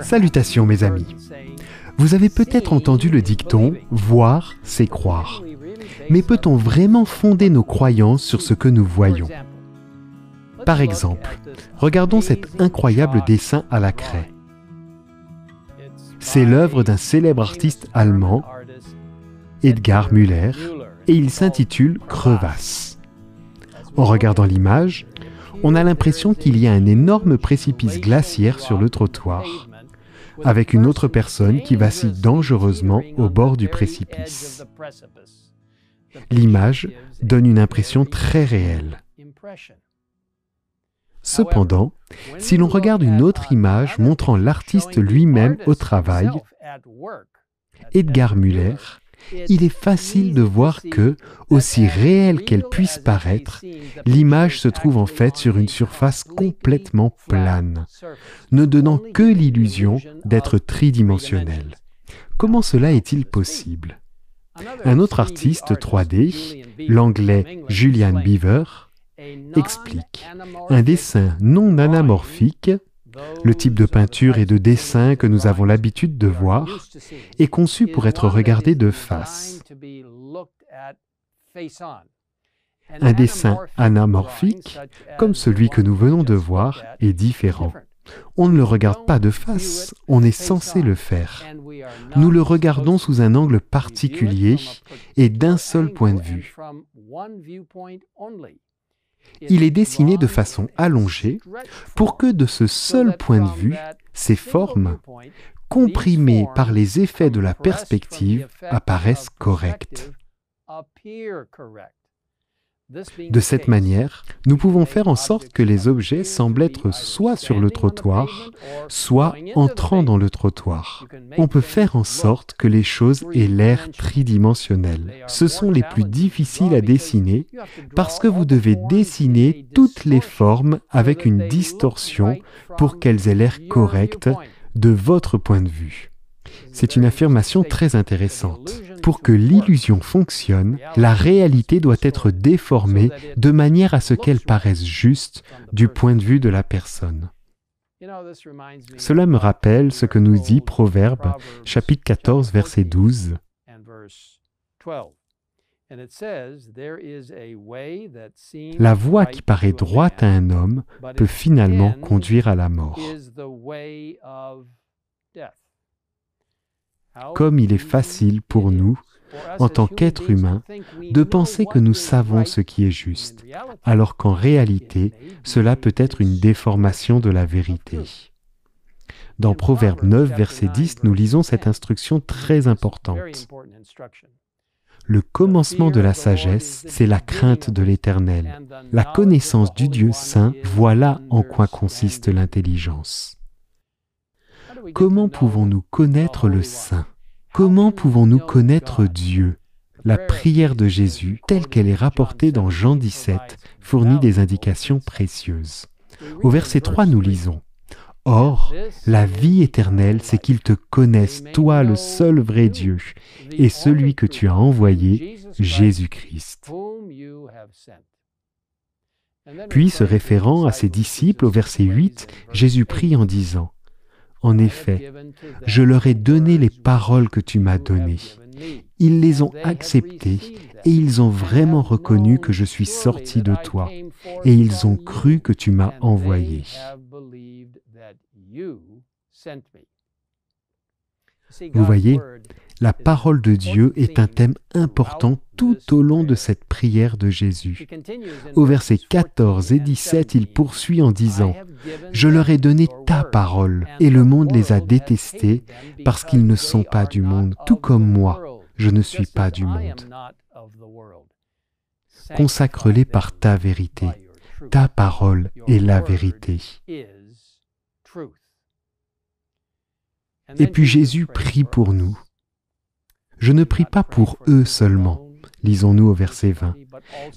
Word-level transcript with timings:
Salutations 0.00 0.66
mes 0.66 0.82
amis. 0.82 1.16
Vous 1.98 2.14
avez 2.14 2.28
peut-être 2.28 2.72
entendu 2.72 3.10
le 3.10 3.22
dicton⁇ 3.22 3.70
Voir, 3.90 4.54
c'est 4.62 4.86
croire⁇ 4.86 5.42
Mais 6.10 6.22
peut-on 6.22 6.56
vraiment 6.56 7.04
fonder 7.04 7.50
nos 7.50 7.62
croyances 7.62 8.22
sur 8.22 8.42
ce 8.42 8.54
que 8.54 8.68
nous 8.68 8.84
voyons? 8.84 9.28
Par 10.66 10.80
exemple, 10.80 11.38
regardons 11.76 12.20
cet 12.20 12.60
incroyable 12.60 13.22
dessin 13.26 13.64
à 13.70 13.80
la 13.80 13.92
craie. 13.92 14.30
C'est 16.18 16.44
l'œuvre 16.44 16.82
d'un 16.82 16.96
célèbre 16.96 17.42
artiste 17.42 17.88
allemand, 17.94 18.44
Edgar 19.62 20.12
Müller, 20.12 20.52
et 21.08 21.14
il 21.14 21.30
s'intitule 21.30 21.98
Crevasse. 22.08 22.98
En 23.96 24.04
regardant 24.04 24.44
l'image, 24.44 25.06
on 25.62 25.74
a 25.74 25.84
l'impression 25.84 26.34
qu'il 26.34 26.58
y 26.58 26.66
a 26.66 26.72
un 26.72 26.86
énorme 26.86 27.38
précipice 27.38 28.00
glaciaire 28.00 28.60
sur 28.60 28.78
le 28.78 28.90
trottoir, 28.90 29.68
avec 30.44 30.72
une 30.72 30.86
autre 30.86 31.08
personne 31.08 31.62
qui 31.62 31.76
vacille 31.76 32.20
dangereusement 32.20 33.02
au 33.16 33.28
bord 33.28 33.56
du 33.56 33.68
précipice. 33.68 34.64
L'image 36.30 36.88
donne 37.22 37.46
une 37.46 37.58
impression 37.58 38.04
très 38.04 38.44
réelle. 38.44 39.02
Cependant, 41.22 41.92
si 42.38 42.56
l'on 42.56 42.66
regarde 42.66 43.02
une 43.02 43.22
autre 43.22 43.52
image 43.52 43.98
montrant 43.98 44.36
l'artiste 44.36 44.96
lui-même 44.96 45.56
au 45.66 45.74
travail, 45.74 46.30
Edgar 47.92 48.34
Müller 48.34 48.74
il 49.48 49.64
est 49.64 49.68
facile 49.68 50.34
de 50.34 50.42
voir 50.42 50.82
que, 50.82 51.16
aussi 51.50 51.86
réelle 51.86 52.44
qu'elle 52.44 52.64
puisse 52.64 52.98
paraître, 52.98 53.62
l'image 54.06 54.60
se 54.60 54.68
trouve 54.68 54.96
en 54.96 55.06
fait 55.06 55.36
sur 55.36 55.58
une 55.58 55.68
surface 55.68 56.24
complètement 56.24 57.14
plane, 57.28 57.86
ne 58.50 58.64
donnant 58.64 59.00
que 59.12 59.22
l'illusion 59.22 59.98
d'être 60.24 60.58
tridimensionnelle. 60.58 61.76
Comment 62.36 62.62
cela 62.62 62.92
est-il 62.92 63.24
possible? 63.24 64.00
Un 64.84 64.98
autre 64.98 65.20
artiste 65.20 65.72
3D, 65.72 66.64
l'anglais 66.88 67.62
Julian 67.68 68.12
Beaver, 68.12 68.64
explique 69.56 70.26
un 70.68 70.82
dessin 70.82 71.36
non 71.40 71.78
anamorphique 71.78 72.70
le 73.44 73.54
type 73.54 73.74
de 73.74 73.86
peinture 73.86 74.38
et 74.38 74.46
de 74.46 74.58
dessin 74.58 75.16
que 75.16 75.26
nous 75.26 75.46
avons 75.46 75.64
l'habitude 75.64 76.18
de 76.18 76.26
voir 76.26 76.66
est 77.38 77.46
conçu 77.48 77.86
pour 77.86 78.06
être 78.06 78.28
regardé 78.28 78.74
de 78.74 78.90
face. 78.90 79.62
Un 83.00 83.12
dessin 83.12 83.58
anamorphique, 83.76 84.78
comme 85.18 85.34
celui 85.34 85.68
que 85.68 85.80
nous 85.80 85.94
venons 85.94 86.22
de 86.22 86.34
voir, 86.34 86.82
est 87.00 87.12
différent. 87.12 87.72
On 88.36 88.48
ne 88.48 88.56
le 88.56 88.64
regarde 88.64 89.06
pas 89.06 89.18
de 89.18 89.30
face, 89.30 89.94
on 90.08 90.22
est 90.22 90.32
censé 90.32 90.82
le 90.82 90.94
faire. 90.94 91.44
Nous 92.16 92.30
le 92.30 92.42
regardons 92.42 92.98
sous 92.98 93.20
un 93.20 93.34
angle 93.34 93.60
particulier 93.60 94.56
et 95.16 95.28
d'un 95.28 95.56
seul 95.56 95.92
point 95.92 96.14
de 96.14 96.20
vue 96.20 96.54
il 99.40 99.62
est 99.62 99.70
dessiné 99.70 100.16
de 100.16 100.26
façon 100.26 100.68
allongée 100.76 101.40
pour 101.94 102.16
que 102.16 102.30
de 102.30 102.46
ce 102.46 102.66
seul 102.66 103.16
point 103.16 103.40
de 103.40 103.58
vue, 103.58 103.76
ces 104.12 104.36
formes, 104.36 104.98
comprimées 105.68 106.46
par 106.54 106.72
les 106.72 107.00
effets 107.00 107.30
de 107.30 107.40
la 107.40 107.54
perspective, 107.54 108.48
apparaissent 108.62 109.30
correctes. 109.30 110.12
De 113.30 113.40
cette 113.40 113.68
manière, 113.68 114.24
nous 114.46 114.56
pouvons 114.56 114.84
faire 114.84 115.08
en 115.08 115.16
sorte 115.16 115.50
que 115.52 115.62
les 115.62 115.88
objets 115.88 116.24
semblent 116.24 116.62
être 116.62 116.92
soit 116.92 117.36
sur 117.36 117.58
le 117.58 117.70
trottoir, 117.70 118.50
soit 118.88 119.34
entrant 119.54 120.02
dans 120.02 120.16
le 120.16 120.28
trottoir. 120.28 121.06
On 121.38 121.48
peut 121.48 121.60
faire 121.60 121.96
en 121.96 122.04
sorte 122.04 122.54
que 122.58 122.68
les 122.68 122.82
choses 122.82 123.24
aient 123.34 123.46
l'air 123.46 123.90
tridimensionnelles. 123.90 125.12
Ce 125.26 125.48
sont 125.48 125.70
les 125.70 125.82
plus 125.82 126.04
difficiles 126.04 126.74
à 126.74 126.80
dessiner 126.80 127.46
parce 127.94 128.18
que 128.18 128.28
vous 128.28 128.44
devez 128.44 128.76
dessiner 128.88 129.66
toutes 129.74 130.04
les 130.04 130.20
formes 130.20 130.80
avec 130.90 131.24
une 131.24 131.48
distorsion 131.48 132.38
pour 132.76 132.98
qu'elles 132.98 133.28
aient 133.28 133.34
l'air 133.34 133.58
correctes 133.68 134.30
de 134.74 134.90
votre 134.90 135.38
point 135.38 135.62
de 135.62 135.68
vue. 135.68 136.11
C'est 136.72 136.96
une 136.96 137.04
affirmation 137.04 137.62
très 137.62 137.96
intéressante. 137.96 138.72
Pour 139.02 139.20
que 139.20 139.32
l'illusion 139.32 140.00
fonctionne, 140.00 140.78
la 140.96 141.14
réalité 141.14 141.80
doit 141.80 141.96
être 142.02 142.30
déformée 142.30 143.10
de 143.36 143.50
manière 143.50 143.94
à 143.94 144.00
ce 144.00 144.14
qu'elle 144.14 144.40
paraisse 144.40 144.84
juste 144.84 145.42
du 145.72 145.88
point 145.88 146.14
de 146.14 146.22
vue 146.22 146.40
de 146.40 146.48
la 146.48 146.62
personne. 146.62 147.30
Cela 148.96 149.26
me 149.26 149.36
rappelle 149.36 149.92
ce 149.92 150.06
que 150.06 150.18
nous 150.18 150.38
dit 150.38 150.60
Proverbe 150.60 151.34
chapitre 151.64 152.02
14 152.04 152.52
verset 152.52 152.84
12. 152.84 153.36
La 158.78 158.94
voie 158.94 159.26
qui 159.26 159.42
paraît 159.42 159.72
droite 159.72 160.22
à 160.22 160.26
un 160.26 160.50
homme 160.50 160.84
peut 161.16 161.26
finalement 161.26 161.92
conduire 161.92 162.48
à 162.48 162.54
la 162.54 162.68
mort. 162.68 162.98
Comme 167.34 167.58
il 167.58 167.72
est 167.72 167.78
facile 167.78 168.42
pour 168.42 168.70
nous, 168.70 168.98
en 169.58 169.68
tant 169.68 169.86
qu'êtres 169.86 170.30
humains, 170.30 170.62
de 171.10 171.22
penser 171.22 171.64
que 171.66 171.78
nous 171.78 171.94
savons 171.94 172.44
ce 172.44 172.60
qui 172.60 172.84
est 172.86 172.90
juste, 172.90 173.44
alors 173.82 174.16
qu'en 174.16 174.34
réalité, 174.34 175.12
cela 175.44 175.76
peut 175.76 175.94
être 175.96 176.20
une 176.20 176.38
déformation 176.38 177.20
de 177.20 177.30
la 177.30 177.46
vérité. 177.46 177.98
Dans 179.38 179.54
Proverbe 179.54 180.02
9, 180.02 180.36
verset 180.36 180.68
10, 180.68 181.04
nous 181.04 181.14
lisons 181.14 181.42
cette 181.42 181.66
instruction 181.66 182.20
très 182.20 182.68
importante. 182.68 183.48
Le 185.04 185.20
commencement 185.20 185.90
de 185.90 186.00
la 186.00 186.14
sagesse, 186.14 186.84
c'est 186.88 187.06
la 187.06 187.18
crainte 187.18 187.70
de 187.70 187.82
l'Éternel. 187.82 188.60
La 188.92 189.04
connaissance 189.04 189.74
du 189.74 189.88
Dieu 189.88 190.10
saint, 190.12 190.54
voilà 190.62 191.20
en 191.30 191.42
quoi 191.42 191.66
consiste 191.66 192.28
l'intelligence. 192.28 193.41
Comment 194.94 195.28
pouvons-nous 195.28 195.82
connaître 195.90 196.48
le 196.48 196.62
Saint? 196.62 197.06
Comment 197.52 197.92
pouvons-nous 197.92 198.38
connaître 198.38 199.04
Dieu? 199.04 199.58
La 200.04 200.18
prière 200.18 200.74
de 200.74 200.88
Jésus, 200.88 201.40
telle 201.46 201.68
qu'elle 201.68 201.88
est 201.88 201.94
rapportée 201.94 202.50
dans 202.50 202.68
Jean 202.68 202.96
17, 202.96 203.38
fournit 203.80 204.18
des 204.18 204.40
indications 204.40 204.98
précieuses. 204.98 205.86
Au 206.42 206.50
verset 206.50 206.80
3, 206.80 207.06
nous 207.06 207.20
lisons 207.20 207.62
Or, 208.24 208.74
la 209.06 209.26
vie 209.26 209.62
éternelle, 209.62 210.20
c'est 210.22 210.38
qu'ils 210.38 210.60
te 210.60 210.72
connaissent, 210.72 211.44
toi 211.52 211.82
le 211.82 211.96
seul 211.96 212.40
vrai 212.40 212.68
Dieu, 212.68 212.98
et 213.50 213.68
celui 213.68 214.14
que 214.14 214.26
tu 214.26 214.48
as 214.48 214.56
envoyé, 214.56 215.38
Jésus-Christ. 215.58 216.72
Puis, 219.68 219.90
se 219.90 220.04
référant 220.04 220.66
à 220.66 220.72
ses 220.72 220.88
disciples, 220.88 221.44
au 221.46 221.50
verset 221.50 221.84
8, 221.84 222.28
Jésus 222.52 222.84
prie 222.84 223.16
en 223.16 223.24
disant 223.24 223.72
en 224.42 224.58
effet, 224.58 225.12
je 225.66 225.82
leur 225.82 226.06
ai 226.06 226.14
donné 226.14 226.58
les 226.58 226.70
paroles 226.70 227.28
que 227.28 227.40
tu 227.40 227.58
m'as 227.58 227.78
données. 227.78 228.20
Ils 228.98 229.20
les 229.20 229.42
ont 229.42 229.52
acceptées 229.62 230.40
et 230.84 230.90
ils 230.90 231.22
ont 231.22 231.30
vraiment 231.30 231.82
reconnu 231.82 232.38
que 232.38 232.52
je 232.52 232.64
suis 232.64 232.86
sorti 232.86 233.42
de 233.42 233.54
toi 233.64 233.90
et 233.90 234.52
ils 234.52 234.86
ont 234.86 234.96
cru 234.96 235.40
que 235.40 235.52
tu 235.52 235.70
m'as 235.70 235.94
envoyé. 236.00 236.64
Vous 241.74 241.84
voyez, 241.84 242.18
la 242.80 242.92
parole 242.92 243.40
de 243.40 243.54
Dieu 243.54 243.92
est 243.96 244.18
un 244.18 244.26
thème 244.26 244.54
important 244.74 245.38
tout 245.56 245.78
au 245.92 246.02
long 246.02 246.24
de 246.24 246.34
cette 246.34 246.64
prière 246.64 247.16
de 247.16 247.30
Jésus. 247.30 247.86
Au 248.54 248.64
verset 248.64 248.98
14 248.98 249.72
et 249.72 249.78
17, 249.78 250.34
il 250.34 250.46
poursuit 250.46 251.02
en 251.02 251.12
disant, 251.12 251.54
Je 252.12 252.28
leur 252.28 252.50
ai 252.50 252.58
donné 252.58 252.88
ta 253.06 253.24
parole, 253.24 253.86
et 254.00 254.10
le 254.10 254.24
monde 254.24 254.52
les 254.52 254.72
a 254.72 254.80
détestés 254.80 255.64
parce 256.04 256.24
qu'ils 256.24 256.46
ne 256.46 256.56
sont 256.56 256.84
pas 256.84 257.06
du 257.06 257.22
monde, 257.22 257.54
tout 257.66 257.76
comme 257.76 258.06
moi, 258.06 258.62
je 258.76 258.90
ne 258.90 259.02
suis 259.02 259.26
pas 259.26 259.50
du 259.50 259.64
monde. 259.64 260.08
Consacre-les 262.36 263.04
par 263.04 263.32
ta 263.38 263.56
vérité. 263.56 264.08
Ta 264.70 264.88
parole 264.88 265.50
est 265.66 265.80
la 265.80 266.00
vérité. 266.00 266.60
Et 270.58 270.66
puis 270.66 270.86
Jésus 270.86 271.26
prie 271.26 271.64
pour 271.64 271.92
nous. 271.92 272.18
Je 273.42 273.50
ne 273.50 273.64
prie 273.64 273.84
pas 273.84 274.04
pour 274.04 274.38
eux 274.46 274.64
seulement, 274.64 275.28
lisons-nous 275.64 276.06
au 276.06 276.14
verset 276.14 276.52
20, 276.52 276.76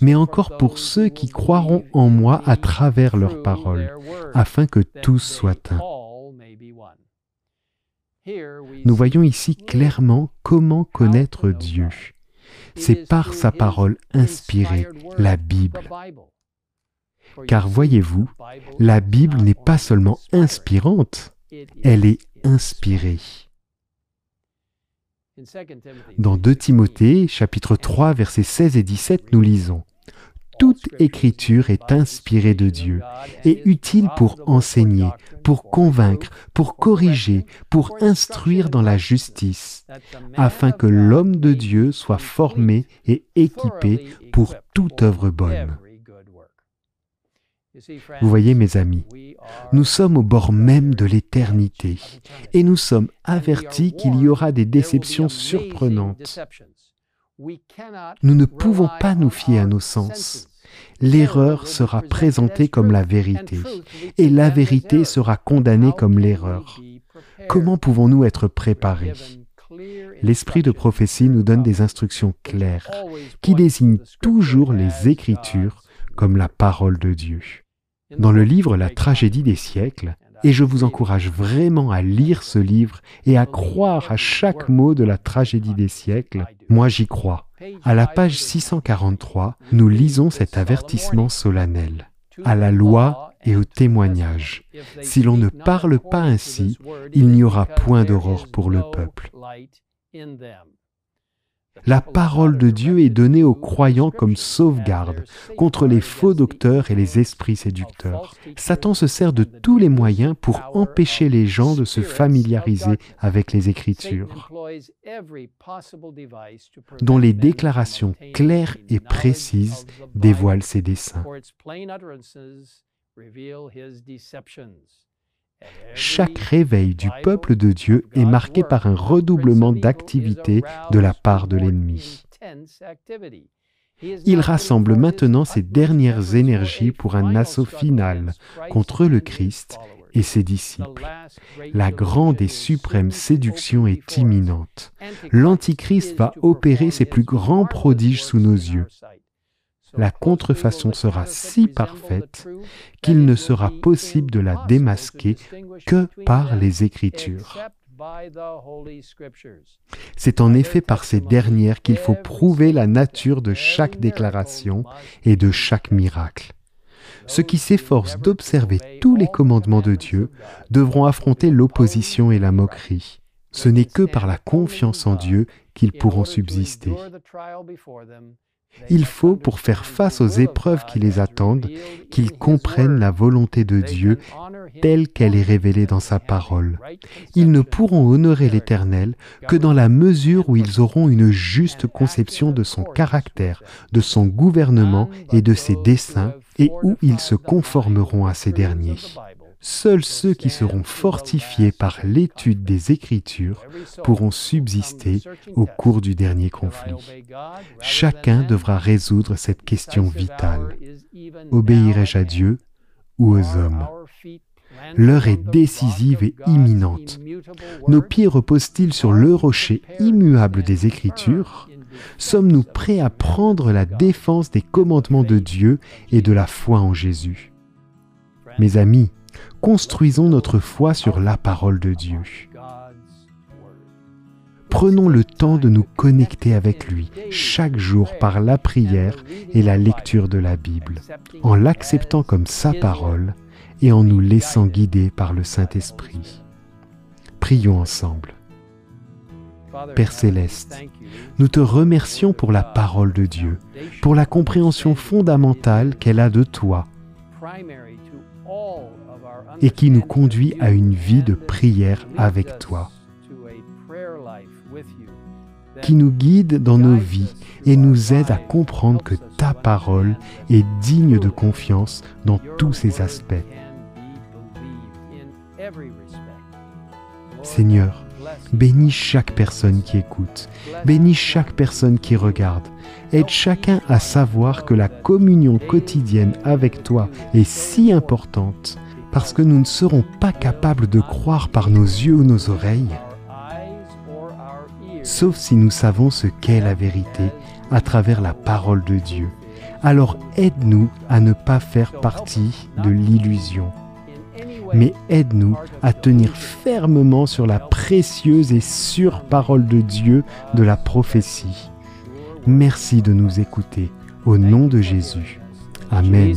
mais 0.01 0.13
encore 0.13 0.55
pour 0.57 0.77
ceux 0.77 1.09
qui 1.09 1.27
croiront 1.27 1.83
en 1.93 2.09
moi 2.09 2.43
à 2.45 2.57
travers 2.57 3.17
leurs 3.17 3.41
paroles, 3.41 3.91
afin 4.35 4.67
que 4.67 4.81
tous 4.81 5.17
soient 5.17 5.55
un. 5.71 5.79
Nous 8.85 8.95
voyons 8.95 9.23
ici 9.23 9.55
clairement 9.55 10.29
comment 10.43 10.83
connaître 10.83 11.49
Dieu. 11.49 11.89
C'est 12.75 13.07
par 13.07 13.33
sa 13.33 13.51
parole 13.51 13.97
inspirée, 14.13 14.87
la 15.17 15.37
Bible. 15.37 15.89
Car 17.47 17.67
voyez-vous, 17.67 18.29
la 18.77 18.99
Bible 18.99 19.37
n'est 19.37 19.55
pas 19.55 19.79
seulement 19.79 20.19
inspirante, 20.31 21.35
Elle 21.83 22.05
est 22.05 22.19
inspirée. 22.43 23.17
Dans 26.17 26.37
2 26.37 26.55
Timothée, 26.55 27.27
chapitre 27.27 27.75
3, 27.75 28.13
versets 28.13 28.43
16 28.43 28.77
et 28.77 28.83
17, 28.83 29.33
nous 29.33 29.41
lisons 29.41 29.83
toute 30.57 30.87
écriture 30.99 31.69
est 31.69 31.91
inspirée 31.91 32.53
de 32.53 32.69
Dieu 32.69 33.01
et 33.43 33.61
utile 33.65 34.07
pour 34.15 34.37
enseigner, 34.45 35.09
pour 35.43 35.63
convaincre, 35.63 36.29
pour 36.53 36.77
corriger, 36.77 37.45
pour 37.69 37.97
instruire 37.99 38.69
dans 38.69 38.81
la 38.81 38.97
justice, 38.97 39.85
afin 40.35 40.71
que 40.71 40.87
l'homme 40.87 41.35
de 41.35 41.53
Dieu 41.53 41.91
soit 41.91 42.19
formé 42.19 42.85
et 43.05 43.25
équipé 43.35 44.07
pour 44.31 44.55
toute 44.73 45.01
œuvre 45.01 45.29
bonne. 45.29 45.77
Vous 48.21 48.29
voyez, 48.29 48.53
mes 48.53 48.77
amis, 48.77 49.05
nous 49.73 49.83
sommes 49.83 50.17
au 50.17 50.23
bord 50.23 50.51
même 50.51 50.95
de 50.95 51.05
l'éternité 51.05 51.99
et 52.53 52.63
nous 52.63 52.77
sommes 52.77 53.09
avertis 53.23 53.93
qu'il 53.93 54.15
y 54.15 54.27
aura 54.27 54.51
des 54.51 54.65
déceptions 54.65 55.29
surprenantes. 55.29 56.39
Nous 58.23 58.35
ne 58.35 58.45
pouvons 58.45 58.89
pas 58.99 59.15
nous 59.15 59.29
fier 59.29 59.59
à 59.59 59.65
nos 59.65 59.79
sens. 59.79 60.47
L'erreur 61.01 61.67
sera 61.67 62.01
présentée 62.01 62.67
comme 62.67 62.91
la 62.91 63.03
vérité 63.03 63.59
et 64.17 64.29
la 64.29 64.49
vérité 64.49 65.03
sera 65.03 65.37
condamnée 65.37 65.91
comme 65.97 66.19
l'erreur? 66.19 66.79
Comment 67.47 67.77
pouvons-nous 67.77 68.23
être 68.23 68.47
préparés? 68.47 69.13
L'esprit 70.21 70.63
de 70.63 70.71
prophétie 70.71 71.29
nous 71.29 71.43
donne 71.43 71.63
des 71.63 71.81
instructions 71.81 72.33
claires 72.43 72.89
qui 73.41 73.55
désignent 73.55 73.99
toujours 74.21 74.71
les 74.73 75.09
Écritures 75.09 75.83
comme 76.15 76.37
la 76.37 76.47
parole 76.47 76.97
de 76.97 77.13
Dieu. 77.13 77.64
Dans 78.17 78.31
le 78.31 78.43
livre 78.43 78.77
La 78.77 78.89
tragédie 78.89 79.43
des 79.43 79.55
siècles, 79.55 80.15
et 80.43 80.53
je 80.53 80.63
vous 80.63 80.83
encourage 80.83 81.29
vraiment 81.29 81.91
à 81.91 82.01
lire 82.01 82.43
ce 82.43 82.59
livre 82.59 83.01
et 83.25 83.37
à 83.37 83.45
croire 83.45 84.11
à 84.11 84.17
chaque 84.17 84.69
mot 84.69 84.93
de 84.93 85.03
la 85.03 85.17
tragédie 85.17 85.73
des 85.73 85.87
siècles. 85.87 86.45
Moi 86.69 86.87
j'y 86.87 87.07
crois. 87.07 87.49
À 87.83 87.95
la 87.95 88.05
page 88.05 88.37
643, 88.37 89.57
nous 89.71 89.89
lisons 89.89 90.29
cet 90.29 90.57
avertissement 90.57 91.29
solennel. 91.29 92.11
À 92.43 92.55
la 92.55 92.71
loi 92.71 93.33
et 93.43 93.55
au 93.55 93.63
témoignage. 93.63 94.63
Si 95.01 95.23
l'on 95.23 95.37
ne 95.37 95.49
parle 95.49 95.99
pas 95.99 96.21
ainsi, 96.21 96.77
il 97.13 97.29
n'y 97.29 97.43
aura 97.43 97.65
point 97.65 98.03
d'aurore 98.03 98.47
pour 98.47 98.69
le 98.69 98.81
peuple. 98.91 99.31
La 101.85 102.01
parole 102.01 102.57
de 102.57 102.69
Dieu 102.69 102.99
est 102.99 103.09
donnée 103.09 103.43
aux 103.43 103.53
croyants 103.53 104.11
comme 104.11 104.35
sauvegarde 104.35 105.25
contre 105.57 105.87
les 105.87 106.01
faux 106.01 106.33
docteurs 106.33 106.89
et 106.89 106.95
les 106.95 107.19
esprits 107.19 107.55
séducteurs. 107.55 108.33
Satan 108.57 108.93
se 108.93 109.07
sert 109.07 109.33
de 109.33 109.43
tous 109.43 109.77
les 109.77 109.89
moyens 109.89 110.35
pour 110.39 110.61
empêcher 110.73 111.29
les 111.29 111.47
gens 111.47 111.75
de 111.75 111.85
se 111.85 112.01
familiariser 112.01 112.97
avec 113.19 113.51
les 113.51 113.69
Écritures, 113.69 114.49
dont 117.01 117.17
les 117.17 117.33
déclarations 117.33 118.15
claires 118.33 118.77
et 118.89 118.99
précises 118.99 119.85
dévoilent 120.15 120.63
ses 120.63 120.81
desseins. 120.81 121.23
Chaque 125.95 126.37
réveil 126.39 126.93
du 126.93 127.09
peuple 127.23 127.55
de 127.55 127.71
Dieu 127.71 128.05
est 128.13 128.25
marqué 128.25 128.63
par 128.63 128.85
un 128.85 128.95
redoublement 128.95 129.71
d'activité 129.71 130.61
de 130.91 130.99
la 130.99 131.13
part 131.13 131.47
de 131.47 131.55
l'ennemi. 131.55 132.23
Il 134.25 134.41
rassemble 134.41 134.97
maintenant 134.97 135.45
ses 135.45 135.61
dernières 135.61 136.35
énergies 136.35 136.91
pour 136.91 137.15
un 137.15 137.33
assaut 137.35 137.65
final 137.65 138.33
contre 138.69 139.05
le 139.05 139.21
Christ 139.21 139.79
et 140.13 140.21
ses 140.21 140.43
disciples. 140.43 141.07
La 141.73 141.91
grande 141.91 142.41
et 142.41 142.49
suprême 142.49 143.11
séduction 143.11 143.87
est 143.87 144.17
imminente. 144.17 144.91
L'Antichrist 145.31 146.17
va 146.17 146.33
opérer 146.41 146.91
ses 146.91 147.05
plus 147.05 147.23
grands 147.23 147.65
prodiges 147.65 148.23
sous 148.23 148.39
nos 148.39 148.53
yeux 148.53 148.87
la 149.97 150.11
contrefaçon 150.11 150.93
sera 150.93 151.25
si 151.25 151.67
parfaite 151.67 152.47
qu'il 153.01 153.25
ne 153.25 153.35
sera 153.35 153.71
possible 153.81 154.31
de 154.31 154.39
la 154.39 154.65
démasquer 154.67 155.35
que 155.85 156.07
par 156.25 156.55
les 156.55 156.83
Écritures. 156.83 157.57
C'est 160.17 160.41
en 160.41 160.53
effet 160.53 160.81
par 160.81 161.03
ces 161.03 161.21
dernières 161.21 161.81
qu'il 161.81 161.97
faut 161.97 162.15
prouver 162.15 162.73
la 162.73 162.87
nature 162.87 163.41
de 163.41 163.53
chaque 163.53 163.99
déclaration 163.99 164.83
et 165.23 165.35
de 165.35 165.51
chaque 165.51 165.91
miracle. 165.91 166.51
Ceux 167.27 167.43
qui 167.43 167.57
s'efforcent 167.57 168.19
d'observer 168.19 168.79
tous 169.01 169.15
les 169.15 169.27
commandements 169.27 169.81
de 169.81 169.95
Dieu 169.95 170.31
devront 170.69 171.05
affronter 171.05 171.51
l'opposition 171.51 172.31
et 172.31 172.39
la 172.39 172.51
moquerie. 172.51 173.21
Ce 173.51 173.69
n'est 173.69 173.85
que 173.85 174.03
par 174.03 174.27
la 174.27 174.37
confiance 174.37 175.07
en 175.07 175.15
Dieu 175.15 175.47
qu'ils 175.73 175.93
pourront 175.93 176.25
subsister. 176.25 176.93
Il 178.89 179.05
faut, 179.05 179.35
pour 179.35 179.59
faire 179.59 179.85
face 179.85 180.21
aux 180.21 180.27
épreuves 180.27 180.85
qui 180.85 180.99
les 180.99 181.19
attendent, 181.19 181.69
qu'ils 182.11 182.31
comprennent 182.31 182.99
la 182.99 183.11
volonté 183.11 183.65
de 183.65 183.81
Dieu 183.81 184.19
telle 184.81 185.07
qu'elle 185.07 185.35
est 185.35 185.41
révélée 185.41 185.85
dans 185.85 185.99
sa 185.99 186.19
parole. 186.19 186.79
Ils 187.35 187.51
ne 187.51 187.61
pourront 187.61 188.07
honorer 188.07 188.49
l'Éternel 188.49 189.15
que 189.47 189.55
dans 189.55 189.73
la 189.73 189.89
mesure 189.89 190.49
où 190.49 190.55
ils 190.55 190.79
auront 190.79 191.09
une 191.09 191.31
juste 191.31 191.87
conception 191.87 192.51
de 192.51 192.63
son 192.63 192.83
caractère, 192.83 193.63
de 193.91 194.01
son 194.01 194.25
gouvernement 194.25 195.09
et 195.31 195.41
de 195.41 195.53
ses 195.53 195.75
desseins, 195.83 196.33
et 196.57 196.71
où 196.83 196.97
ils 197.01 197.19
se 197.19 197.35
conformeront 197.35 198.25
à 198.25 198.33
ces 198.33 198.51
derniers. 198.51 198.95
Seuls 199.67 200.05
ceux 200.05 200.35
qui 200.35 200.51
seront 200.51 200.83
fortifiés 200.83 201.71
par 201.71 201.97
l'étude 202.03 202.63
des 202.63 202.91
Écritures 202.91 203.63
pourront 204.03 204.29
subsister 204.29 205.21
au 205.55 205.65
cours 205.65 206.01
du 206.01 206.13
dernier 206.13 206.51
conflit. 206.51 206.93
Chacun 207.81 208.43
devra 208.43 208.77
résoudre 208.77 209.35
cette 209.35 209.63
question 209.63 210.03
vitale. 210.03 210.77
Obéirai-je 211.49 212.15
à 212.19 212.23
Dieu 212.23 212.59
ou 213.17 213.35
aux 213.35 213.57
hommes? 213.57 213.87
L'heure 214.95 215.27
est 215.27 215.43
décisive 215.49 216.23
et 216.23 216.35
imminente. 216.45 217.19
Nos 217.87 218.03
pieds 218.03 218.27
reposent-ils 218.27 218.93
sur 218.93 219.13
le 219.13 219.33
rocher 219.33 219.81
immuable 219.99 220.61
des 220.61 220.85
Écritures? 220.85 221.67
Sommes-nous 222.19 222.61
prêts 222.61 222.99
à 222.99 223.09
prendre 223.09 223.71
la 223.71 223.87
défense 223.87 224.51
des 224.51 224.61
commandements 224.61 225.23
de 225.23 225.39
Dieu 225.39 225.79
et 226.11 226.21
de 226.21 226.33
la 226.33 226.45
foi 226.45 226.81
en 226.81 226.93
Jésus? 226.93 227.51
Mes 228.59 228.77
amis, 228.77 229.09
construisons 229.61 230.29
notre 230.29 230.59
foi 230.59 230.93
sur 230.93 231.19
la 231.19 231.37
parole 231.37 231.79
de 231.79 231.93
Dieu. 231.93 232.19
Prenons 234.69 235.07
le 235.07 235.23
temps 235.23 235.57
de 235.57 235.69
nous 235.69 235.85
connecter 235.95 236.53
avec 236.53 236.91
lui 236.91 237.09
chaque 237.29 237.77
jour 237.77 238.17
par 238.19 238.41
la 238.41 238.57
prière 238.57 239.23
et 239.53 239.61
la 239.61 239.77
lecture 239.77 240.27
de 240.27 240.37
la 240.37 240.57
Bible, 240.57 241.01
en 241.43 241.55
l'acceptant 241.55 242.23
comme 242.23 242.45
sa 242.45 242.73
parole 242.73 243.35
et 243.81 243.91
en 243.91 244.03
nous 244.03 244.19
laissant 244.19 244.65
guider 244.65 245.11
par 245.11 245.33
le 245.33 245.43
Saint-Esprit. 245.43 246.43
Prions 247.39 247.79
ensemble. 247.79 248.33
Père 249.95 250.11
céleste, 250.11 250.77
nous 251.37 251.47
te 251.47 251.59
remercions 251.59 252.33
pour 252.33 252.51
la 252.51 252.63
parole 252.63 253.13
de 253.13 253.25
Dieu, 253.25 253.59
pour 254.01 254.15
la 254.15 254.25
compréhension 254.25 254.95
fondamentale 254.95 255.95
qu'elle 255.95 256.19
a 256.19 256.29
de 256.29 256.43
toi 256.43 256.85
et 259.61 259.69
qui 259.69 259.89
nous 259.89 260.01
conduit 260.01 260.55
à 260.59 260.71
une 260.71 260.93
vie 260.93 261.23
de 261.23 261.33
prière 261.33 262.07
avec 262.17 262.59
toi, 262.59 262.89
qui 265.81 265.95
nous 265.95 266.11
guide 266.11 266.61
dans 266.61 266.77
nos 266.77 266.95
vies 266.95 267.33
et 267.65 267.77
nous 267.77 268.13
aide 268.13 268.31
à 268.31 268.37
comprendre 268.37 269.03
que 269.03 269.15
ta 269.37 269.53
parole 269.53 270.17
est 270.49 270.65
digne 270.81 271.19
de 271.19 271.29
confiance 271.29 272.03
dans 272.25 272.39
tous 272.57 272.73
ses 272.73 273.01
aspects. 273.01 273.33
Seigneur, 277.43 278.05
bénis 278.53 278.91
chaque 278.91 279.33
personne 279.33 279.81
qui 279.81 279.97
écoute, 279.97 280.49
bénis 280.85 281.13
chaque 281.13 281.53
personne 281.53 281.99
qui 281.99 282.15
regarde. 282.15 282.67
Aide 283.11 283.29
chacun 283.29 283.81
à 283.87 283.99
savoir 283.99 284.65
que 284.65 284.73
la 284.73 284.87
communion 284.87 285.59
quotidienne 285.59 286.33
avec 286.43 286.83
toi 286.83 287.09
est 287.33 287.47
si 287.47 287.91
importante 287.91 288.77
parce 289.15 289.31
que 289.31 289.41
nous 289.41 289.59
ne 289.59 289.65
serons 289.65 290.03
pas 290.19 290.33
capables 290.33 290.87
de 290.87 290.99
croire 290.99 291.47
par 291.47 291.69
nos 291.69 291.85
yeux 291.85 292.15
ou 292.15 292.25
nos 292.25 292.49
oreilles, 292.49 292.97
sauf 295.03 295.37
si 295.37 295.55
nous 295.55 295.71
savons 295.71 296.09
ce 296.09 296.27
qu'est 296.27 296.59
la 296.59 296.73
vérité 296.73 297.31
à 297.71 297.79
travers 297.79 298.19
la 298.19 298.33
parole 298.33 298.83
de 298.83 298.95
Dieu. 298.95 299.29
Alors 299.81 300.17
aide-nous 300.35 300.89
à 301.07 301.21
ne 301.21 301.31
pas 301.31 301.61
faire 301.61 301.93
partie 301.93 302.67
de 302.83 302.89
l'illusion, 302.89 303.71
mais 304.73 304.93
aide-nous 305.07 305.55
à 305.81 305.93
tenir 305.93 306.35
fermement 306.35 307.25
sur 307.25 307.47
la 307.47 307.59
précieuse 307.59 308.51
et 308.51 308.59
sûre 308.59 309.21
parole 309.21 309.65
de 309.65 309.79
Dieu 309.79 310.25
de 310.55 310.63
la 310.63 310.75
prophétie. 310.75 311.71
Merci 312.47 313.01
de 313.01 313.13
nous 313.13 313.39
écouter. 313.39 313.93
Au 314.25 314.37
nom 314.37 314.67
de 314.67 314.81
Jésus. 314.81 315.39
Amen. 315.89 316.35